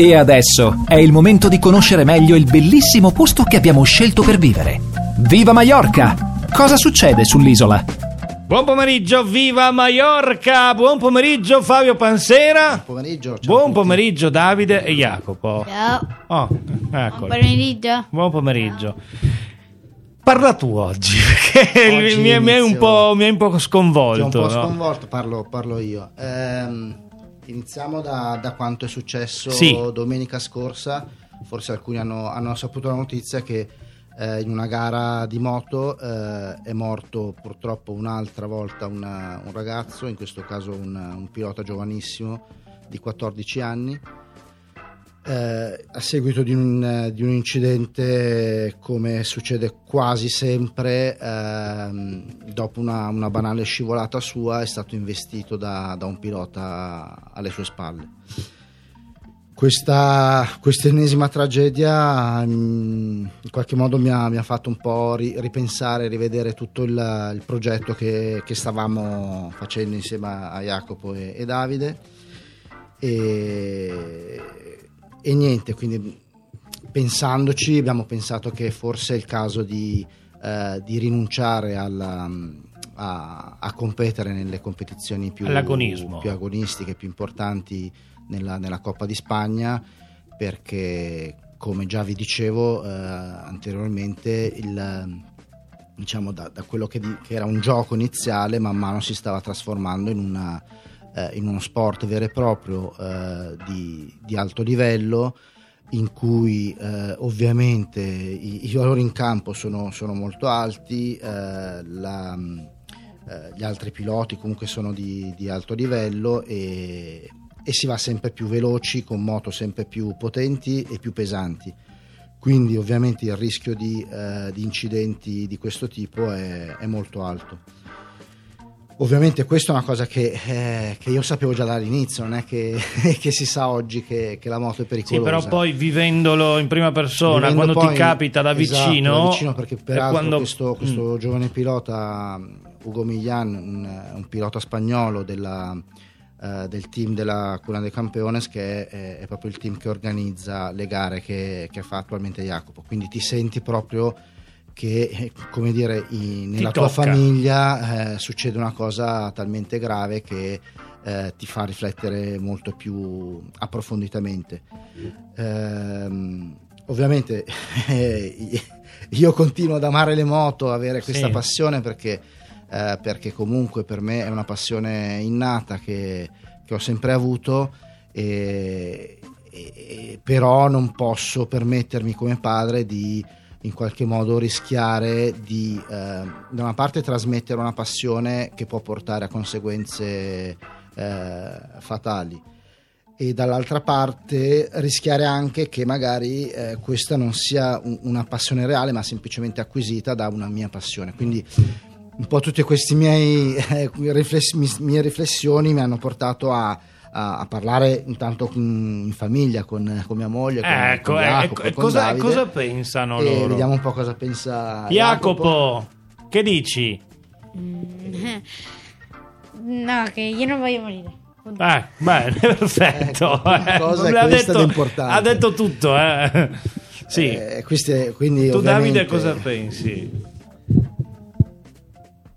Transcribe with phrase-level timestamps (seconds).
[0.00, 4.38] E adesso è il momento di conoscere meglio il bellissimo posto che abbiamo scelto per
[4.38, 4.80] vivere.
[5.18, 6.16] Viva Mallorca!
[6.50, 7.84] Cosa succede sull'isola?
[8.46, 10.72] Buon pomeriggio, viva Maiorca!
[10.74, 12.82] Buon pomeriggio Fabio Pansera.
[12.82, 13.36] Buon pomeriggio.
[13.44, 15.66] Buon pomeriggio Davide e Jacopo.
[15.68, 18.06] Ciao, Oh, buon pomeriggio.
[18.08, 18.94] Buon pomeriggio.
[20.24, 21.18] Parla tu oggi,
[21.52, 24.24] perché Oggi mi, è- mi è un po', mi è un po' Ti sconvolto.
[24.24, 24.62] un po' no?
[24.62, 26.10] sconvolto, parlo, parlo io.
[26.18, 26.96] Ehm,
[27.50, 29.76] iniziamo da, da quanto è successo Sì.
[29.92, 31.06] domenica scorsa.
[31.44, 33.68] Forse alcuni hanno, hanno saputo la notizia che
[34.18, 40.06] eh, in una gara di moto eh, è morto purtroppo un'altra volta una- un ragazzo,
[40.06, 42.46] in questo caso un, un pilota giovanissimo
[42.88, 43.98] di 14 anni.
[45.22, 53.08] Eh, a seguito di un, di un incidente, come succede quasi sempre, ehm, dopo una,
[53.08, 58.08] una banale scivolata sua, è stato investito da, da un pilota alle sue spalle.
[59.52, 65.38] Questa quest'ennesima tragedia mm, in qualche modo mi ha, mi ha fatto un po' ri-
[65.38, 71.34] ripensare, rivedere tutto il, il progetto che, che stavamo facendo insieme a, a Jacopo e,
[71.36, 71.98] e Davide.
[72.98, 74.69] E,
[75.22, 76.18] e niente, quindi
[76.90, 80.04] pensandoci abbiamo pensato che forse è il caso di,
[80.42, 82.30] eh, di rinunciare alla-
[82.94, 85.46] a, a competere nelle competizioni più,
[86.20, 87.90] più agonistiche, più importanti
[88.28, 89.82] nella, nella Coppa di Spagna
[90.36, 95.22] perché come già vi dicevo eh, anteriormente il,
[95.94, 100.10] diciamo da, da quello che, che era un gioco iniziale man mano si stava trasformando
[100.10, 100.62] in, una,
[101.14, 105.36] eh, in uno sport vero e proprio eh, di, di alto livello
[105.90, 112.36] in cui eh, ovviamente i, i valori in campo sono, sono molto alti, eh, la,
[112.36, 112.70] mh,
[113.28, 117.28] eh, gli altri piloti comunque sono di, di alto livello e,
[117.62, 121.72] e si va sempre più veloci con moto sempre più potenti e più pesanti.
[122.38, 127.58] Quindi ovviamente il rischio di, eh, di incidenti di questo tipo è, è molto alto.
[129.02, 132.76] Ovviamente questa è una cosa che, eh, che io sapevo già dall'inizio, non è che,
[133.18, 135.24] che si sa oggi che, che la moto è Sì, pericolosa.
[135.24, 139.54] però poi vivendolo in prima persona, Vivendo quando ti capita da esatto, vicino, da vicino,
[139.54, 141.16] perché e peraltro quando- questo, questo Mm.
[141.16, 142.38] giovane pilota
[142.82, 145.74] Ugo Millan, un, un pilota spagnolo della,
[146.42, 150.72] eh, del team della Cuna de Campeones, che è, è proprio il team che organizza
[150.72, 152.84] le gare che, che fa attualmente Jacopo.
[152.86, 154.14] Quindi ti senti proprio
[154.72, 160.60] che, eh, come dire, i- nella tua famiglia eh, succede una cosa talmente grave che
[161.02, 164.62] eh, ti fa riflettere molto più approfonditamente.
[165.36, 167.44] Ehm, ovviamente
[167.88, 168.60] eh,
[169.10, 171.32] io continuo ad amare le moto, avere questa Sì.
[171.32, 172.20] passione perché,
[172.70, 176.28] eh, perché comunque per me è una passione innata che,
[176.64, 177.72] che ho sempre avuto,
[178.12, 179.18] e-
[179.50, 183.24] e- però non posso permettermi come padre di
[183.62, 189.26] in qualche modo rischiare di eh, da una parte trasmettere una passione che può portare
[189.26, 190.56] a conseguenze
[190.94, 192.40] eh, fatali
[193.16, 198.92] e dall'altra parte rischiare anche che magari eh, questa non sia un- una passione reale
[198.92, 201.12] ma semplicemente acquisita da una mia passione.
[201.14, 201.44] Quindi
[202.16, 206.78] un po' tutte queste miei, eh, rifless- mi- mie riflessioni mi hanno portato a,
[207.12, 211.26] a- a parlare intanto con- in famiglia con, con mia moglie con, Ecco, con eh,
[211.26, 213.46] Jacopo, e con cosa, Davide, cosa pensano e loro?
[213.48, 215.86] vediamo un po' cosa pensa Jacopo,
[216.28, 217.00] che dici?
[217.58, 218.36] Mm.
[219.62, 221.12] No, che io non voglio morire.
[221.58, 223.42] Eh, bene, perfetto.
[223.44, 226.48] Ecco, Eh, cosa è ha, questa detto, ha detto tutto, eh.
[227.08, 227.28] Sì.
[227.30, 230.08] Eh, queste- quindi tu Davide cosa pensi?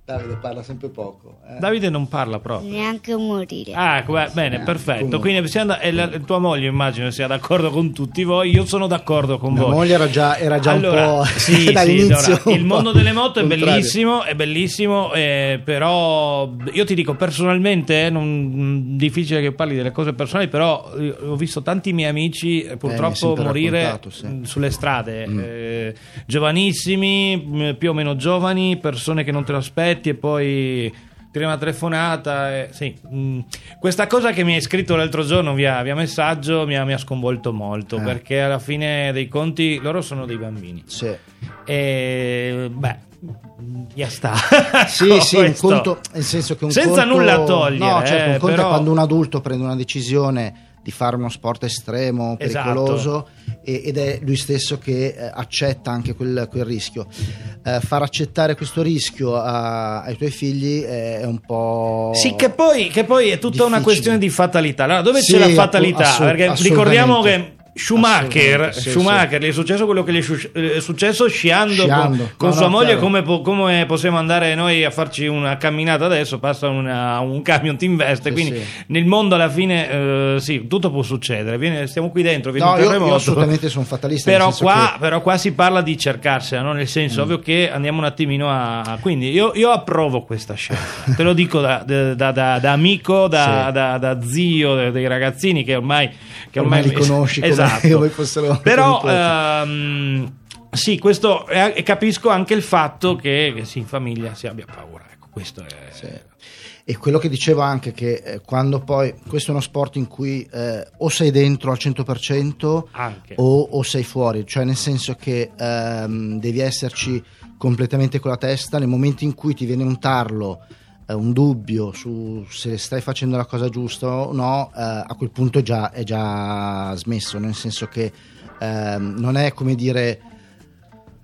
[0.06, 1.60] Davide parla sempre poco eh.
[1.60, 2.70] Davide non parla proprio.
[2.70, 3.72] Neanche morire.
[3.74, 5.06] Ah, beh, bene, Eh, perfetto.
[5.06, 5.20] comunque.
[5.32, 8.50] Quindi da- e la, tua moglie immagino sia d'accordo con tutti voi.
[8.52, 9.72] Io sono d'accordo con Mia voi.
[9.72, 12.18] moglie era già, era già Allora, un po' sì, sì, dall'inizio.
[12.18, 17.16] allora, un il mondo delle moto è bellissimo, è bellissimo, eh, però io ti dico
[17.16, 22.10] personalmente, eh, non, difficile che parli delle cose personali, però io ho visto tanti miei
[22.10, 24.26] amici eh, mi purtroppo sempre morire raccontato, sì.
[24.28, 25.40] mh, sulle strade, Mm.
[25.42, 25.96] eh,
[26.26, 29.62] giovanissimi, mh, più o meno giovani, persone che non te lo
[29.94, 30.94] aspetti e poi
[31.32, 32.52] tiri una telefonata.
[32.56, 33.40] e- sì, mh.
[33.80, 36.98] Questa cosa che mi hai scritto l'altro giorno via, via messaggio mi ha, mi ha
[36.98, 38.02] sconvolto molto Eh.
[38.02, 40.84] perché alla fine dei conti loro sono dei bambini.
[40.86, 41.12] Sì.
[41.66, 42.98] E beh,
[43.94, 44.34] ya sta.
[44.88, 45.68] Sì, sì, un questo.
[45.68, 48.68] conto, nel senso che un Senza conto- nulla togliere, No, certo, eh, un conto però-
[48.68, 52.70] è quando un adulto prende una decisione di fare uno sport estremo, Esatto.
[52.74, 53.28] pericoloso
[53.64, 57.08] e- ed è lui stesso che eh, accetta anche quel, quel rischio.
[57.64, 62.12] Eh, far accettare questo rischio a- ai tuoi figli è, un po'...
[62.14, 63.84] Sì, che poi, che poi è tutta una difficile.
[63.84, 64.84] questione di fatalità.
[64.84, 66.04] Allora, dove Sì, c'è la fatalità?
[66.10, 70.80] assolut- Perché ricordiamo che Schumacher, sì, Schumacher gli è successo quello che gli è è
[70.80, 72.18] successo sciando, Sciando.
[72.18, 72.98] con, con No, sua no, moglie.
[72.98, 76.38] Come, come possiamo andare noi a farci una camminata adesso?
[76.40, 78.30] Passa una- un camion, ti investe.
[78.30, 78.66] Sì, quindi sì.
[78.88, 81.58] nel mondo alla fine, eh, sì, tutto può succedere.
[81.58, 83.10] Viene- stiamo qui dentro, viene No, un io, terremoto.
[83.12, 84.30] io assolutamente sono fatalista.
[84.32, 86.74] Però qua, che- però qua si parla di cercarsela, no?
[86.74, 88.98] nel senso, ovvio che andiamo un attimino a...
[89.02, 90.84] Quindi io, io approvo questa scelta,
[91.18, 93.72] te lo dico da, da- da- da- amico, da, Sì.
[93.74, 96.10] da- da zio de- dei ragazzini che ormai...
[96.52, 98.10] Che Ormai li conosci come- esatto.
[98.10, 99.02] fossero Però...
[99.06, 100.34] ehm,
[100.72, 105.06] sì, questo e capisco anche il fatto che, che sì, in famiglia si abbia paura.
[105.12, 105.92] Ecco, questo è.
[105.92, 106.32] Sì.
[106.86, 110.46] E quello che dicevo anche che eh, quando poi questo è uno sport in cui
[110.52, 113.36] eh, o sei dentro al 100% Anche.
[113.38, 117.24] o, o sei fuori, cioè nel senso che ehm, devi esserci
[117.58, 120.66] completamente con la testa nel momento in cui ti viene un tarlo,
[121.14, 125.32] eh, un dubbio su se stai facendo la cosa giusta o no, eh, a quel
[125.32, 128.12] punto è già, è già smesso, nel senso che
[128.60, 130.20] ehm, non è come dire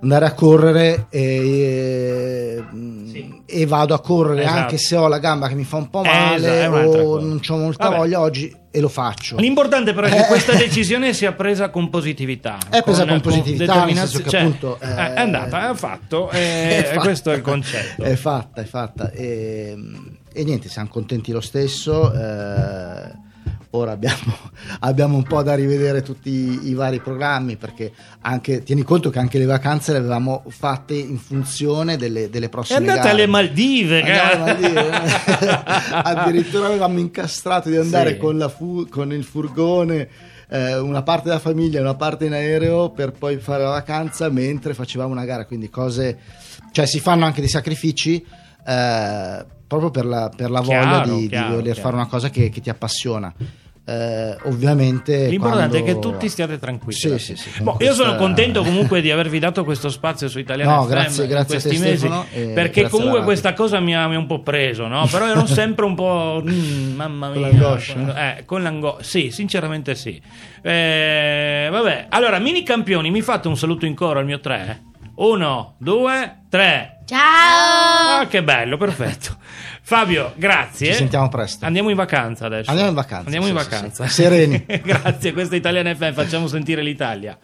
[0.02, 2.64] andare a correre e,
[3.12, 3.42] Sì.
[3.46, 4.58] e vado a correre Esatto.
[4.60, 7.02] anche se ho la gamba che mi fa un po' Eh, male esatto, è un'altra
[7.04, 7.98] o non ho molta Vabbè.
[7.98, 9.38] voglia oggi e lo faccio.
[9.38, 10.26] L'importante però è che Eh.
[10.28, 12.58] questa decisione sia presa con positività.
[12.70, 15.74] È presa con positività, nel determinazio- senso che cioè, appunto, eh, eh, è andata, è
[15.76, 16.38] fatto, e,
[16.78, 17.00] è fatta.
[17.02, 18.04] questo è il concetto.
[18.04, 19.12] È fatta, è fatta.
[19.12, 19.76] E,
[20.32, 22.14] e niente, siamo contenti lo stesso.
[22.14, 23.09] eh,
[23.72, 24.36] ora abbiamo,
[24.82, 29.20] abbiamo un po' da rivedere tutti i, i vari programmi perché anche, tieni conto che
[29.20, 33.10] anche le vacanze le avevamo fatte in funzione delle, delle È prossime andata gare.
[33.12, 34.58] alle Maldive, Andiamo cara.
[34.58, 35.92] alle Maldive.
[36.04, 38.18] addirittura avevamo incastrato di andare Sì.
[38.18, 40.08] con, la fu- con il furgone
[40.50, 44.30] eh, una parte della famiglia e una parte in aereo per poi fare la vacanza
[44.30, 46.18] mentre facevamo una gara quindi cose
[46.72, 48.26] cioè si fanno anche dei sacrifici
[48.66, 51.80] eh, proprio per la, per la Chiaro, voglia di, di chiaro, voler chiaro.
[51.82, 53.34] fare una cosa che, che ti appassiona
[53.86, 56.94] Eh, ovviamente L'importante è che quando- tutti stiate tranquilli.
[56.94, 60.38] Sì, sì, sì, con Boh, Io sono contento comunque di avervi dato questo spazio su
[60.38, 64.08] Italiano No, FM grazie- grazie questi te, mesi, Stefano, perché comunque questa cosa mi ha,
[64.08, 65.08] mi ha un po' preso, no?
[65.10, 66.40] Però ero sempre un po'...
[66.48, 67.50] mm, mamma Con mia.
[67.50, 67.94] l'angoscia.
[67.96, 69.02] con- Eh, con l'angoscia.
[69.04, 70.22] Sì, sinceramente sì.
[70.62, 74.84] Eh, vabbè, allora, mini campioni, mi fate un saluto in coro al mio 3?
[75.20, 77.02] Uno, due, tre.
[77.04, 78.22] Ciao!
[78.22, 79.36] Ah, che bello, perfetto.
[79.84, 80.92] Fabio, grazie.
[80.92, 81.66] Ci sentiamo presto.
[81.66, 82.70] Andiamo in vacanza adesso.
[82.70, 84.08] Andiamo in vacanza, Andiamo in sì, sì, vacanza.
[84.08, 84.14] sì.
[84.14, 84.64] Sereni.
[84.82, 87.38] grazie, questa è Italiana FM, facciamo sentire l'Italia.